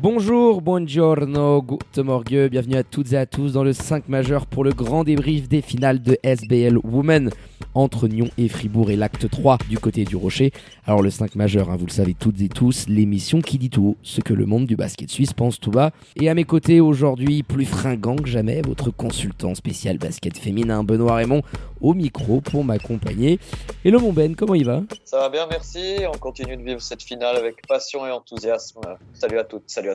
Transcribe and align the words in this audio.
Bonjour, 0.00 0.62
buongiorno, 0.62 1.60
good 1.60 2.04
morgue, 2.04 2.48
bienvenue 2.48 2.76
à 2.76 2.84
toutes 2.84 3.12
et 3.14 3.16
à 3.16 3.26
tous 3.26 3.54
dans 3.54 3.64
le 3.64 3.72
5 3.72 4.08
majeur 4.08 4.46
pour 4.46 4.62
le 4.62 4.70
grand 4.70 5.02
débrief 5.02 5.48
des 5.48 5.60
finales 5.60 6.00
de 6.00 6.16
SBL 6.22 6.78
Women 6.84 7.30
entre 7.74 8.06
Nyon 8.06 8.28
et 8.38 8.48
Fribourg 8.48 8.92
et 8.92 8.96
l'acte 8.96 9.28
3 9.28 9.58
du 9.68 9.76
côté 9.78 10.04
du 10.04 10.14
Rocher. 10.14 10.52
Alors 10.86 11.02
le 11.02 11.10
5 11.10 11.34
majeur, 11.34 11.70
hein, 11.70 11.76
vous 11.76 11.86
le 11.86 11.90
savez 11.90 12.14
toutes 12.14 12.40
et 12.40 12.48
tous, 12.48 12.88
l'émission 12.88 13.40
qui 13.40 13.58
dit 13.58 13.70
tout 13.70 13.88
haut 13.88 13.96
ce 14.02 14.20
que 14.20 14.32
le 14.34 14.46
monde 14.46 14.66
du 14.66 14.76
basket 14.76 15.10
suisse 15.10 15.32
pense 15.32 15.58
tout 15.58 15.72
bas. 15.72 15.90
Et 16.14 16.28
à 16.28 16.34
mes 16.34 16.44
côtés 16.44 16.80
aujourd'hui, 16.80 17.42
plus 17.42 17.66
fringant 17.66 18.14
que 18.14 18.28
jamais, 18.28 18.62
votre 18.62 18.92
consultant 18.92 19.56
spécial 19.56 19.98
basket 19.98 20.38
féminin 20.38 20.84
Benoît 20.84 21.16
Raymond 21.16 21.42
au 21.80 21.94
micro 21.94 22.40
pour 22.40 22.64
m'accompagner. 22.64 23.40
Hello 23.84 23.98
mon 23.98 24.12
Ben, 24.12 24.36
comment 24.36 24.54
il 24.54 24.64
va? 24.64 24.82
Ça 25.04 25.18
va 25.18 25.28
bien, 25.28 25.46
merci. 25.50 25.98
On 26.12 26.18
continue 26.18 26.56
de 26.56 26.62
vivre 26.62 26.80
cette 26.80 27.02
finale 27.02 27.36
avec 27.36 27.66
passion 27.66 28.06
et 28.06 28.10
enthousiasme. 28.10 28.80
Salut 29.12 29.38
à 29.38 29.44
toutes, 29.44 29.64
salut 29.66 29.87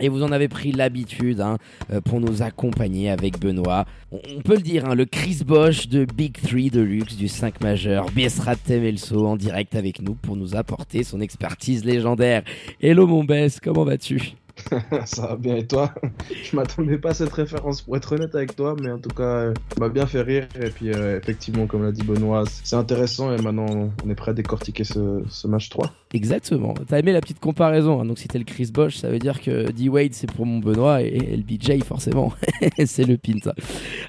Et 0.00 0.08
vous 0.08 0.22
en 0.22 0.32
avez 0.32 0.48
pris 0.48 0.72
l'habitude 0.72 1.40
hein, 1.40 1.58
euh, 1.92 2.00
pour 2.00 2.20
nous 2.20 2.42
accompagner 2.42 3.10
avec 3.10 3.38
Benoît. 3.38 3.84
On, 4.12 4.42
peut 4.42 4.54
le 4.54 4.62
dire, 4.62 4.86
hein, 4.86 4.94
le 4.94 5.04
Chris 5.04 5.40
Bosch 5.44 5.88
de 5.88 6.04
Big 6.04 6.36
3 6.40 6.70
Deluxe 6.70 7.16
du 7.16 7.28
5 7.28 7.60
majeur, 7.60 8.06
Bessrat 8.10 8.56
Temelso 8.56 9.26
en 9.26 9.36
direct 9.36 9.74
avec 9.74 10.00
nous 10.00 10.14
pour 10.14 10.36
nous 10.36 10.56
apporter 10.56 11.04
son 11.04 11.20
expertise 11.20 11.84
légendaire. 11.84 12.42
Hello 12.80 13.06
mon 13.06 13.24
Bess, 13.24 13.60
comment 13.60 13.84
vas-tu? 13.84 14.34
ça 15.04 15.26
va 15.26 15.36
bien 15.36 15.56
et 15.56 15.66
toi? 15.66 15.92
Je 16.30 16.56
m'attendais 16.56 16.98
pas 16.98 17.10
à 17.10 17.14
cette 17.14 17.32
référence 17.32 17.82
pour 17.82 17.96
être 17.96 18.12
honnête 18.12 18.34
avec 18.34 18.56
toi, 18.56 18.74
mais 18.80 18.90
en 18.90 18.98
tout 18.98 19.10
cas, 19.10 19.22
euh, 19.22 19.54
m'a 19.78 19.88
bien 19.88 20.06
fait 20.06 20.22
rire. 20.22 20.48
Et 20.60 20.70
puis, 20.70 20.92
euh, 20.92 21.18
effectivement, 21.18 21.66
comme 21.66 21.82
l'a 21.84 21.92
dit 21.92 22.02
Benoît, 22.02 22.44
c'est 22.62 22.76
intéressant 22.76 23.34
et 23.34 23.40
maintenant 23.40 23.92
on 24.04 24.10
est 24.10 24.14
prêt 24.14 24.30
à 24.30 24.34
décortiquer 24.34 24.84
ce, 24.84 25.22
ce 25.28 25.46
match 25.46 25.68
3. 25.68 25.92
Exactement. 26.12 26.74
T'as 26.86 26.98
aimé 26.98 27.12
la 27.12 27.20
petite 27.20 27.40
comparaison. 27.40 28.00
Hein. 28.00 28.04
Donc, 28.06 28.18
si 28.18 28.28
t'es 28.28 28.38
le 28.38 28.44
Chris 28.44 28.70
Bosch, 28.72 28.96
ça 28.96 29.08
veut 29.08 29.18
dire 29.18 29.40
que 29.40 29.70
D-Wade 29.70 30.14
c'est 30.14 30.30
pour 30.30 30.46
mon 30.46 30.58
Benoît 30.58 31.02
et, 31.02 31.06
et 31.06 31.36
le 31.36 31.42
BJ, 31.42 31.82
forcément, 31.82 32.32
c'est 32.84 33.04
le 33.04 33.16
pin. 33.16 33.38
Ça. 33.42 33.54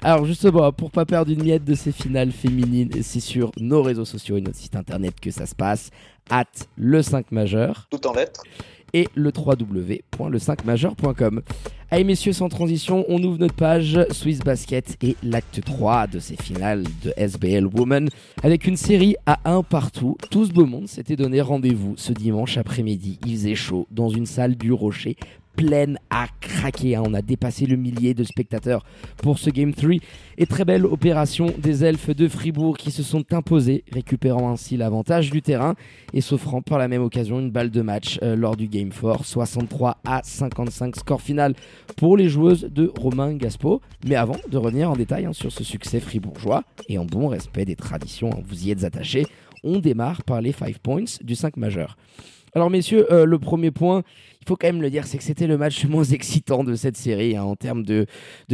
Alors, 0.02 0.24
justement, 0.24 0.72
pour 0.72 0.90
pas 0.90 1.04
perdre 1.04 1.32
une 1.32 1.42
miette 1.42 1.64
de 1.64 1.74
ces 1.74 1.92
finales 1.92 2.32
féminines, 2.32 2.90
c'est 3.02 3.20
sur 3.20 3.50
nos 3.58 3.82
réseaux 3.82 4.04
sociaux 4.04 4.36
et 4.36 4.40
notre 4.40 4.56
site 4.56 4.76
internet 4.76 5.18
que 5.20 5.30
ça 5.30 5.46
se 5.46 5.54
passe. 5.54 5.90
At 6.28 6.44
le 6.76 7.02
5 7.02 7.30
majeur. 7.30 7.86
Tout 7.88 8.04
en 8.06 8.12
lettres 8.12 8.42
et 8.92 9.08
le 9.14 9.32
www.le5majeur.com. 9.36 11.42
Allez 11.90 12.04
messieurs, 12.04 12.32
sans 12.32 12.48
transition, 12.48 13.04
on 13.08 13.22
ouvre 13.22 13.38
notre 13.38 13.54
page 13.54 13.98
Swiss 14.10 14.40
Basket 14.40 14.96
et 15.02 15.16
l'acte 15.22 15.62
3 15.64 16.08
de 16.08 16.18
ces 16.18 16.36
finales 16.36 16.82
de 17.04 17.12
SBL 17.16 17.66
Women 17.66 18.08
avec 18.42 18.66
une 18.66 18.76
série 18.76 19.14
à 19.24 19.38
un 19.44 19.62
partout. 19.62 20.16
Tout 20.30 20.46
ce 20.46 20.52
beau 20.52 20.66
monde 20.66 20.88
s'était 20.88 21.14
donné 21.14 21.40
rendez-vous 21.40 21.94
ce 21.96 22.12
dimanche 22.12 22.58
après-midi. 22.58 23.20
Il 23.24 23.36
faisait 23.36 23.54
chaud 23.54 23.86
dans 23.92 24.08
une 24.08 24.26
salle 24.26 24.56
du 24.56 24.72
Rocher 24.72 25.16
pleine 25.56 25.98
à 26.10 26.26
craquer. 26.40 26.96
Hein. 26.96 27.02
On 27.06 27.14
a 27.14 27.22
dépassé 27.22 27.66
le 27.66 27.76
millier 27.76 28.14
de 28.14 28.22
spectateurs 28.24 28.84
pour 29.16 29.38
ce 29.38 29.50
Game 29.50 29.72
3. 29.72 29.92
Et 30.38 30.46
très 30.46 30.64
belle 30.64 30.84
opération 30.84 31.52
des 31.58 31.84
elfes 31.84 32.14
de 32.14 32.28
Fribourg 32.28 32.76
qui 32.76 32.90
se 32.90 33.02
sont 33.02 33.24
imposés, 33.32 33.84
récupérant 33.90 34.50
ainsi 34.50 34.76
l'avantage 34.76 35.30
du 35.30 35.42
terrain 35.42 35.74
et 36.12 36.20
s'offrant 36.20 36.62
par 36.62 36.78
la 36.78 36.88
même 36.88 37.02
occasion 37.02 37.40
une 37.40 37.50
balle 37.50 37.70
de 37.70 37.82
match 37.82 38.18
euh, 38.22 38.36
lors 38.36 38.56
du 38.56 38.68
Game 38.68 38.90
4. 38.90 39.24
63 39.24 39.98
à 40.04 40.20
55 40.22 40.96
score 40.96 41.22
final 41.22 41.54
pour 41.96 42.16
les 42.16 42.28
joueuses 42.28 42.68
de 42.70 42.92
Romain 42.98 43.34
Gaspo. 43.34 43.80
Mais 44.06 44.14
avant 44.14 44.36
de 44.48 44.58
revenir 44.58 44.90
en 44.90 44.96
détail 44.96 45.24
hein, 45.24 45.32
sur 45.32 45.50
ce 45.50 45.64
succès 45.64 46.00
fribourgeois 46.00 46.64
et 46.88 46.98
en 46.98 47.06
bon 47.06 47.28
respect 47.28 47.64
des 47.64 47.76
traditions, 47.76 48.30
hein, 48.32 48.42
vous 48.46 48.66
y 48.66 48.70
êtes 48.70 48.84
attachés, 48.84 49.26
on 49.64 49.78
démarre 49.78 50.22
par 50.22 50.40
les 50.40 50.52
5 50.52 50.78
points 50.78 51.04
du 51.22 51.34
5 51.34 51.56
majeur. 51.56 51.96
Alors 52.54 52.70
messieurs, 52.70 53.12
euh, 53.12 53.26
le 53.26 53.38
premier 53.38 53.70
point, 53.70 54.02
faut 54.46 54.56
quand 54.56 54.68
même 54.68 54.82
le 54.82 54.90
dire, 54.90 55.06
c'est 55.06 55.18
que 55.18 55.24
c'était 55.24 55.46
le 55.46 55.58
match 55.58 55.82
le 55.82 55.88
moins 55.90 56.04
excitant 56.04 56.64
de 56.64 56.74
cette 56.74 56.96
série 56.96 57.36
hein, 57.36 57.42
en 57.42 57.56
termes 57.56 57.82
de, 57.82 58.06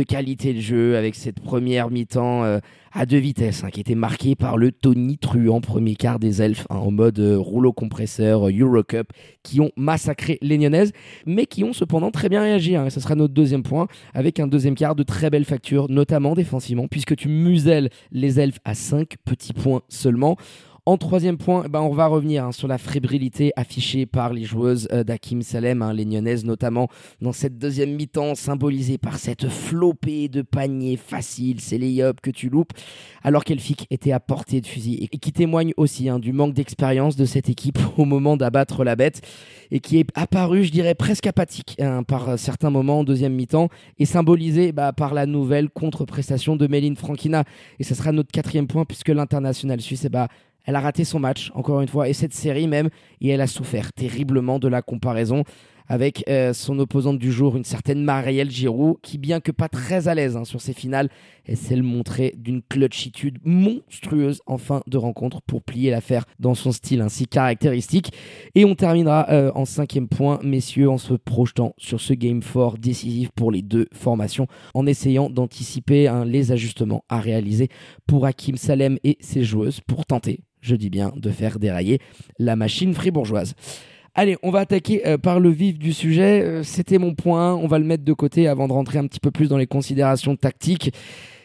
qualité 0.09 0.55
de 0.55 0.61
jeu, 0.61 0.97
avec 0.97 1.15
cette 1.15 1.41
première 1.41 1.91
mi-temps 1.91 2.45
euh, 2.45 2.61
à 2.93 3.07
deux 3.07 3.19
vitesses, 3.19 3.65
hein, 3.65 3.71
qui 3.71 3.81
était 3.81 3.95
marquée 3.95 4.35
par 4.35 4.57
le 4.57 4.73
Tony 4.73 5.19
truand 5.19 5.61
premier 5.61 5.95
quart 5.95 6.19
des 6.19 6.43
elfes, 6.43 6.67
hein, 6.71 6.77
en 6.77 6.91
mode 6.91 7.19
euh, 7.19 7.39
rouleau 7.39 7.73
compresseur, 7.73 8.49
euh, 8.49 8.53
Eurocup, 8.53 9.13
qui 9.43 9.61
ont 9.61 9.71
massacré 9.77 10.39
les 10.41 10.59
Nyonnaises, 10.59 10.93
mais 11.27 11.47
qui 11.47 11.65
ont 11.65 11.73
cependant 11.73 12.11
très 12.11 12.29
bien 12.29 12.43
réagi. 12.43 12.75
et 12.75 12.91
ce 12.91 13.01
sera 13.01 13.15
notre 13.15 13.35
deuxième 13.35 13.63
point, 13.63 13.87
avec 14.15 14.41
un 14.41 14.47
deuxième 14.47 14.75
quart 14.75 14.95
de 14.95 15.03
très 15.03 15.31
belle 15.31 15.45
facture, 15.45 15.91
notamment 15.91 16.35
défensivement, 16.35 16.89
puisque 16.89 17.17
tu 17.17 17.29
muselles 17.29 17.91
les 18.13 18.41
elfes 18.41 18.61
à 18.65 18.75
5 18.75 19.17
petits 19.25 19.53
points 19.53 19.83
seulement. 19.89 20.37
En 20.84 20.97
troisième 20.97 21.38
point, 21.38 21.69
ben 21.69 21.81
on 21.81 21.93
va 21.93 22.09
revenir 22.09 22.44
hein, 22.44 22.50
sur 22.50 22.66
la 22.66 22.76
fébrilité 22.76 23.53
affichée 23.54 24.04
par 24.04 24.32
les 24.32 24.43
joueuses 24.43 24.88
euh, 24.91 25.04
d'Hakim 25.04 25.41
Salem, 25.43 25.81
hein, 25.81 25.93
les 25.93 26.04
Nyonnaises 26.04 26.44
notamment, 26.44 26.88
dans 27.20 27.31
cette 27.31 27.56
deuxième 27.56 27.94
mi-temps 27.94 28.34
symbolisée 28.34 28.98
par 28.98 29.19
cette 29.19 29.48
flopée 29.48 30.28
de 30.28 30.43
paniers 30.43 30.97
faciles, 30.97 31.60
ces 31.60 31.78
lay 31.78 32.03
que 32.20 32.32
tu 32.32 32.48
loupes, 32.48 32.72
alors 33.22 33.44
qu'Elfic 33.44 33.87
était 33.93 34.10
à 34.10 34.19
portée 34.19 34.60
de 34.60 34.66
fusil 34.66 35.09
et 35.12 35.19
qui 35.19 35.31
témoigne 35.31 35.72
aussi 35.76 36.09
hein, 36.09 36.19
du 36.19 36.32
manque 36.32 36.53
d'expérience 36.53 37.14
de 37.14 37.26
cette 37.26 37.49
équipe 37.49 37.78
au 37.97 38.04
moment 38.04 38.37
d'abattre 38.37 38.82
la 38.82 38.97
bête 38.97 39.22
et 39.70 39.78
qui 39.78 40.00
est 40.00 40.09
apparu, 40.16 40.64
je 40.64 40.72
dirais, 40.72 40.97
presque 40.97 41.28
apathique 41.28 41.76
hein, 41.81 42.03
par 42.03 42.37
certains 42.41 42.70
moments 42.70 42.99
en 42.99 43.04
deuxième 43.04 43.34
mi-temps 43.34 43.69
et 44.00 44.04
symbolisé 44.04 44.72
bah, 44.72 44.93
par 44.93 45.14
la 45.14 45.26
nouvelle 45.26 45.70
contre-prestation 45.70 46.56
de 46.56 46.66
Méline 46.66 46.97
Frankina. 46.97 47.44
Et 47.78 47.84
ce 47.84 47.94
sera 47.94 48.10
notre 48.10 48.32
quatrième 48.32 48.66
point 48.66 48.84
puisque 48.84 49.10
l'international 49.10 49.81
suisse, 49.81 50.04
eh 50.06 50.09
bah, 50.09 50.26
elle 50.65 50.77
a 50.77 50.81
raté 50.81 51.05
son 51.05 51.19
match, 51.19 51.50
encore 51.55 51.81
une 51.81 51.89
fois, 51.89 52.09
et 52.09 52.12
cette 52.12 52.34
série 52.34 52.69
même, 52.69 52.89
et 53.21 53.28
elle 53.28 53.41
a 53.41 53.47
souffert 53.47 53.93
terriblement 53.93 54.59
de 54.59 54.69
la 54.69 54.83
comparaison 54.83 55.45
avec 55.88 56.25
euh, 56.28 56.53
son 56.53 56.78
opposante 56.78 57.19
du 57.19 57.32
jour, 57.32 57.56
une 57.56 57.65
certaine 57.65 58.03
Marielle 58.03 58.50
Giroud, 58.50 58.97
qui, 59.03 59.19
bien 59.19 59.41
que 59.41 59.53
pas 59.53 59.69
très 59.69 60.09
à 60.09 60.15
l'aise 60.15 60.37
hein, 60.37 60.44
sur 60.44 60.60
ses 60.60 60.72
finales, 60.72 61.09
essaie 61.47 61.76
de 61.76 61.82
montrer 61.82 62.34
d'une 62.37 62.62
clutchitude 62.62 63.38
monstrueuse 63.44 64.41
en 64.47 64.59
fin 64.59 64.82
de 64.87 64.97
rencontre 64.97 65.43
pour 65.43 65.62
plier 65.62 65.91
l'affaire 65.91 66.25
dans 66.38 66.54
son 66.54 66.72
style 66.72 67.00
ainsi 67.00 67.26
caractéristique. 67.26 68.12
Et 68.54 68.65
on 68.65 68.75
terminera 68.75 69.26
euh, 69.31 69.50
en 69.54 69.65
cinquième 69.65 70.09
point, 70.09 70.38
messieurs, 70.43 70.91
en 70.91 70.98
se 70.98 71.15
projetant 71.15 71.75
sur 71.78 72.00
ce 72.00 72.14
game 72.14 72.43
fort 72.43 72.78
décisif 72.78 73.31
pour 73.31 73.50
les 73.50 73.62
deux 73.62 73.88
formations, 73.93 74.47
en 74.75 74.87
essayant 74.87 75.31
d'anticiper 75.31 76.09
hein, 76.09 76.25
les 76.25 76.53
ajustements 76.53 77.04
à 77.09 77.20
réaliser 77.20 77.69
pour 78.06 78.26
Hakim 78.26 78.56
Salem 78.56 78.99
et 79.04 79.19
ses 79.20 79.44
joueuses 79.44 79.81
pour 79.81 80.06
tenter 80.06 80.41
je 80.62 80.76
dis 80.76 80.91
bien, 80.91 81.12
de 81.16 81.31
faire 81.31 81.59
dérailler 81.59 81.99
la 82.38 82.56
machine 82.56 82.94
fribourgeoise. 82.94 83.54
Allez, 84.15 84.37
on 84.43 84.50
va 84.50 84.61
attaquer 84.61 85.06
euh, 85.06 85.17
par 85.17 85.41
le 85.41 85.49
vif 85.49 85.78
du 85.78 85.95
sujet. 85.95 86.43
Euh, 86.43 86.62
C'était 86.62 86.99
mon 86.99 87.15
point. 87.15 87.55
On 87.55 87.67
va 87.67 87.78
le 87.78 87.87
mettre 87.87 88.05
de 88.05 88.12
côté 88.12 88.47
avant 88.47 88.69
de 88.69 88.73
rentrer 88.75 88.99
un 88.99 89.06
petit 89.06 89.21
peu 89.21 89.31
plus 89.31 89.49
dans 89.49 89.56
les 89.56 89.67
considérations 89.67 90.37
tactiques. 90.37 90.93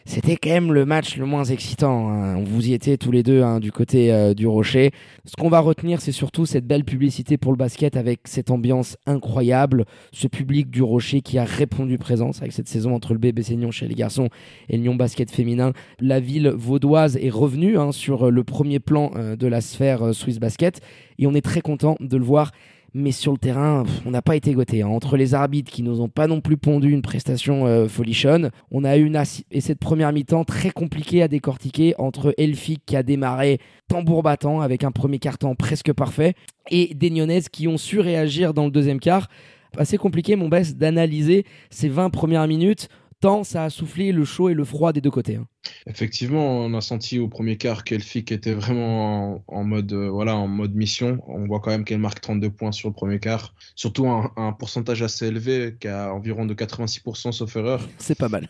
C'était 0.08 0.36
quand 0.36 0.48
même 0.48 0.72
le 0.72 0.86
match 0.86 1.18
le 1.18 1.26
moins 1.26 1.44
excitant. 1.44 2.08
Hein. 2.08 2.42
Vous 2.42 2.66
y 2.66 2.72
étiez 2.72 2.96
tous 2.96 3.10
les 3.10 3.22
deux 3.22 3.42
hein, 3.42 3.60
du 3.60 3.70
côté 3.70 4.10
euh, 4.10 4.32
du 4.32 4.46
Rocher. 4.46 4.90
Ce 5.26 5.36
qu'on 5.36 5.50
va 5.50 5.60
retenir, 5.60 6.00
c'est 6.00 6.12
surtout 6.12 6.46
cette 6.46 6.66
belle 6.66 6.84
publicité 6.84 7.36
pour 7.36 7.52
le 7.52 7.58
basket 7.58 7.94
avec 7.94 8.20
cette 8.24 8.50
ambiance 8.50 8.96
incroyable. 9.04 9.84
Ce 10.12 10.26
public 10.26 10.70
du 10.70 10.82
Rocher 10.82 11.20
qui 11.20 11.36
a 11.36 11.44
répondu 11.44 11.98
présence 11.98 12.40
avec 12.40 12.54
cette 12.54 12.68
saison 12.68 12.94
entre 12.94 13.12
le 13.12 13.18
BBC 13.18 13.54
Nyon 13.54 13.70
chez 13.70 13.86
les 13.86 13.94
garçons 13.94 14.30
et 14.70 14.78
le 14.78 14.82
Nyon 14.82 14.94
basket 14.94 15.30
féminin. 15.30 15.74
La 16.00 16.20
ville 16.20 16.48
vaudoise 16.56 17.18
est 17.18 17.28
revenue 17.28 17.76
hein, 17.76 17.92
sur 17.92 18.30
le 18.30 18.44
premier 18.44 18.80
plan 18.80 19.10
euh, 19.14 19.36
de 19.36 19.46
la 19.46 19.60
sphère 19.60 20.06
euh, 20.06 20.12
Swiss 20.14 20.38
Basket 20.38 20.80
et 21.18 21.26
on 21.26 21.34
est 21.34 21.44
très 21.44 21.60
content 21.60 21.96
de 22.00 22.16
le 22.16 22.24
voir 22.24 22.52
mais 22.94 23.12
sur 23.12 23.32
le 23.32 23.38
terrain, 23.38 23.84
on 24.06 24.10
n'a 24.10 24.22
pas 24.22 24.36
été 24.36 24.52
goté. 24.52 24.82
Hein. 24.82 24.88
Entre 24.88 25.16
les 25.16 25.34
arbitres 25.34 25.70
qui 25.70 25.82
nous 25.82 26.00
ont 26.00 26.08
pas 26.08 26.26
non 26.26 26.40
plus 26.40 26.56
pondu 26.56 26.90
une 26.90 27.02
prestation 27.02 27.66
euh, 27.66 27.88
folichonne, 27.88 28.50
on 28.70 28.84
a 28.84 28.96
eu 28.96 29.04
une 29.04 29.22
et 29.50 29.60
cette 29.60 29.78
première 29.78 30.12
mi-temps 30.12 30.44
très 30.44 30.70
compliquée 30.70 31.22
à 31.22 31.28
décortiquer 31.28 31.94
entre 31.98 32.34
Elfic 32.38 32.82
qui 32.86 32.96
a 32.96 33.02
démarré 33.02 33.58
tambour 33.88 34.22
battant 34.22 34.60
avec 34.60 34.84
un 34.84 34.92
premier 34.92 35.18
carton 35.18 35.54
presque 35.54 35.92
parfait 35.92 36.34
et 36.70 36.94
des 36.94 37.10
Nyonnaises 37.10 37.48
qui 37.48 37.68
ont 37.68 37.78
su 37.78 38.00
réagir 38.00 38.54
dans 38.54 38.64
le 38.64 38.70
deuxième 38.70 39.00
quart. 39.00 39.28
Assez 39.76 39.98
compliqué, 39.98 40.34
mon 40.34 40.48
best, 40.48 40.78
d'analyser 40.78 41.44
ces 41.70 41.88
20 41.88 42.10
premières 42.10 42.48
minutes 42.48 42.88
tant 43.20 43.44
ça 43.44 43.64
a 43.64 43.70
soufflé 43.70 44.12
le 44.12 44.24
chaud 44.24 44.48
et 44.48 44.54
le 44.54 44.64
froid 44.64 44.92
des 44.92 45.00
deux 45.00 45.10
côtés. 45.10 45.36
hein. 45.36 45.46
Effectivement, 45.86 46.60
on 46.60 46.72
a 46.74 46.80
senti 46.80 47.18
au 47.18 47.28
premier 47.28 47.56
quart 47.56 47.84
qu'Elphick 47.84 48.32
était 48.32 48.54
vraiment 48.54 49.34
en, 49.36 49.44
en 49.48 49.64
mode, 49.64 49.92
euh, 49.92 50.08
voilà, 50.08 50.34
en 50.36 50.46
mode 50.46 50.74
mission. 50.74 51.18
On 51.26 51.46
voit 51.46 51.60
quand 51.60 51.70
même 51.70 51.84
qu'elle 51.84 51.98
marque 51.98 52.20
32 52.20 52.50
points 52.50 52.72
sur 52.72 52.88
le 52.88 52.94
premier 52.94 53.18
quart, 53.20 53.54
surtout 53.74 54.08
un, 54.08 54.32
un 54.36 54.52
pourcentage 54.52 55.02
assez 55.02 55.26
élevé, 55.26 55.76
qui 55.78 55.88
a 55.88 56.12
environ 56.14 56.46
de 56.46 56.54
86% 56.54 57.32
sauf 57.32 57.56
erreur. 57.56 57.86
C'est 57.98 58.14
pas 58.18 58.28
mal. 58.28 58.48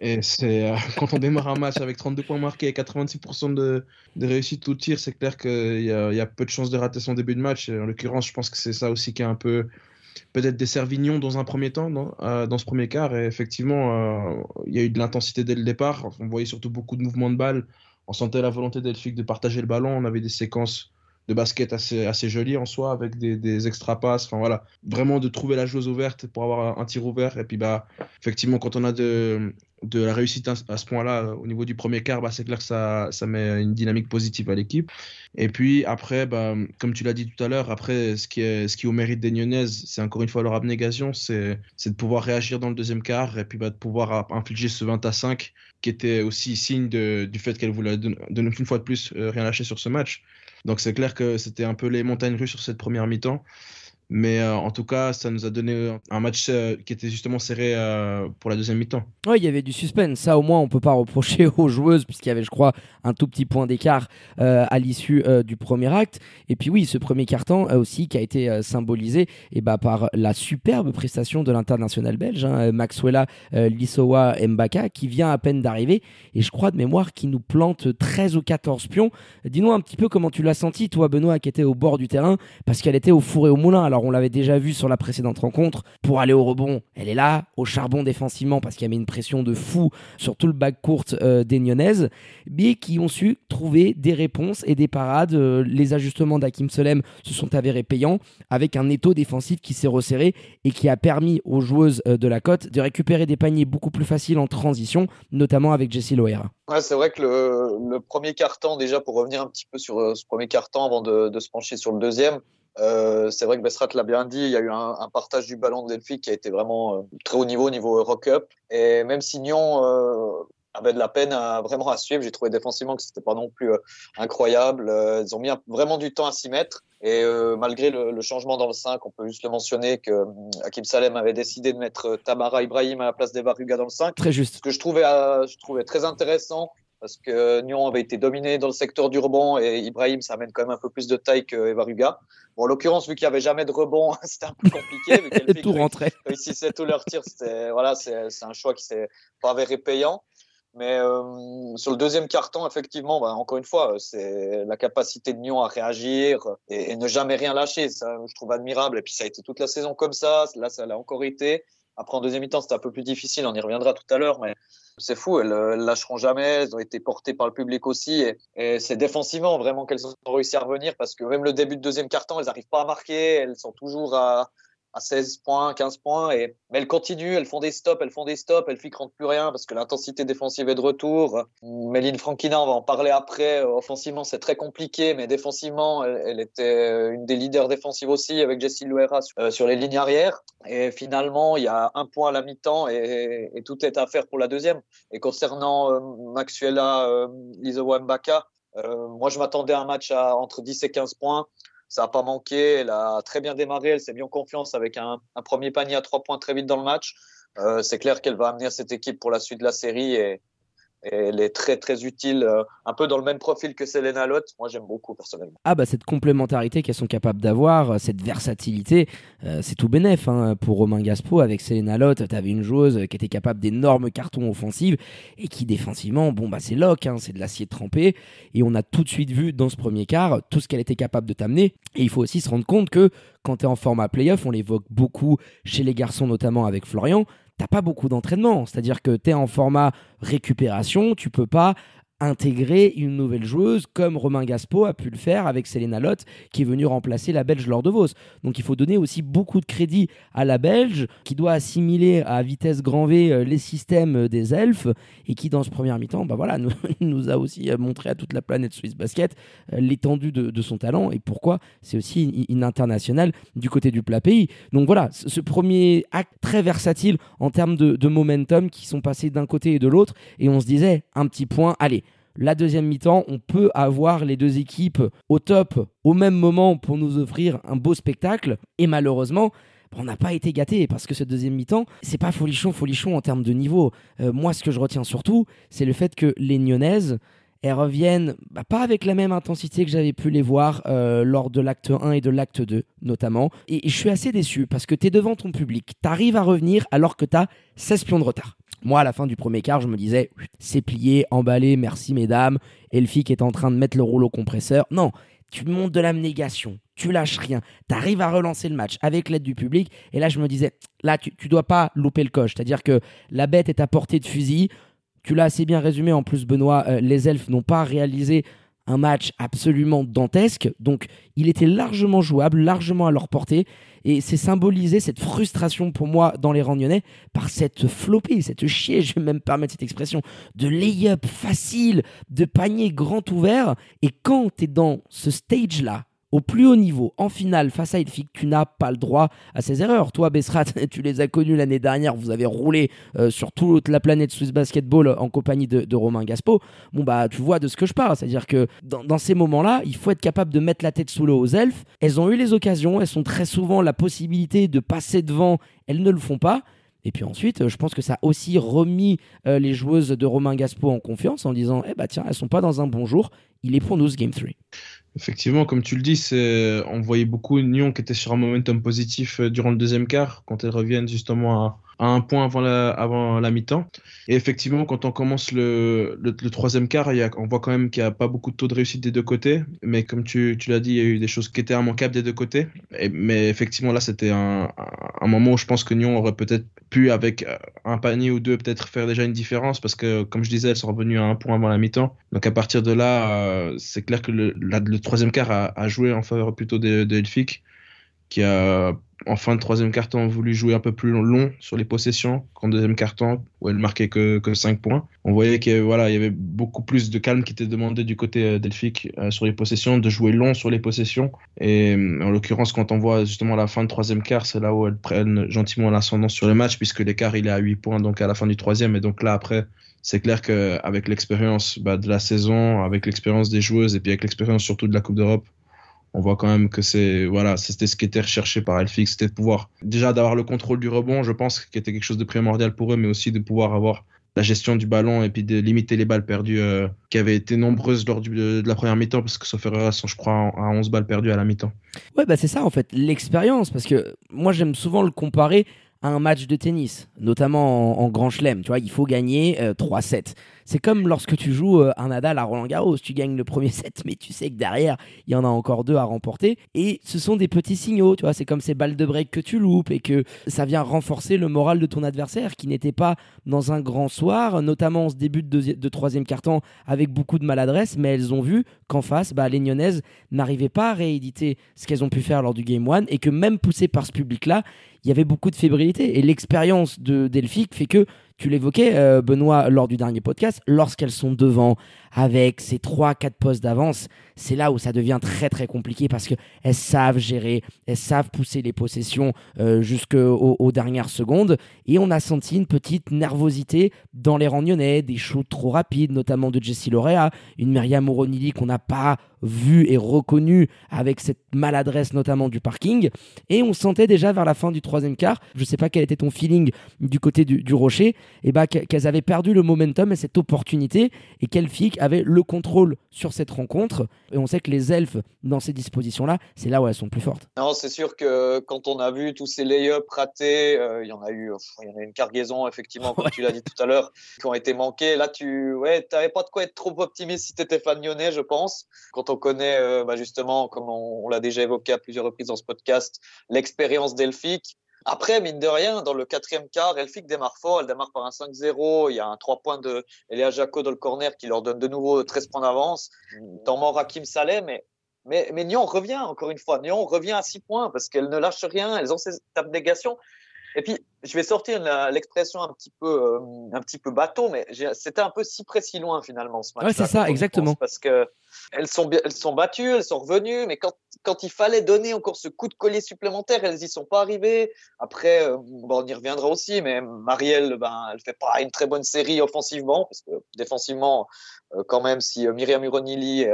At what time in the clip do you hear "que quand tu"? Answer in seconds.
232.90-233.64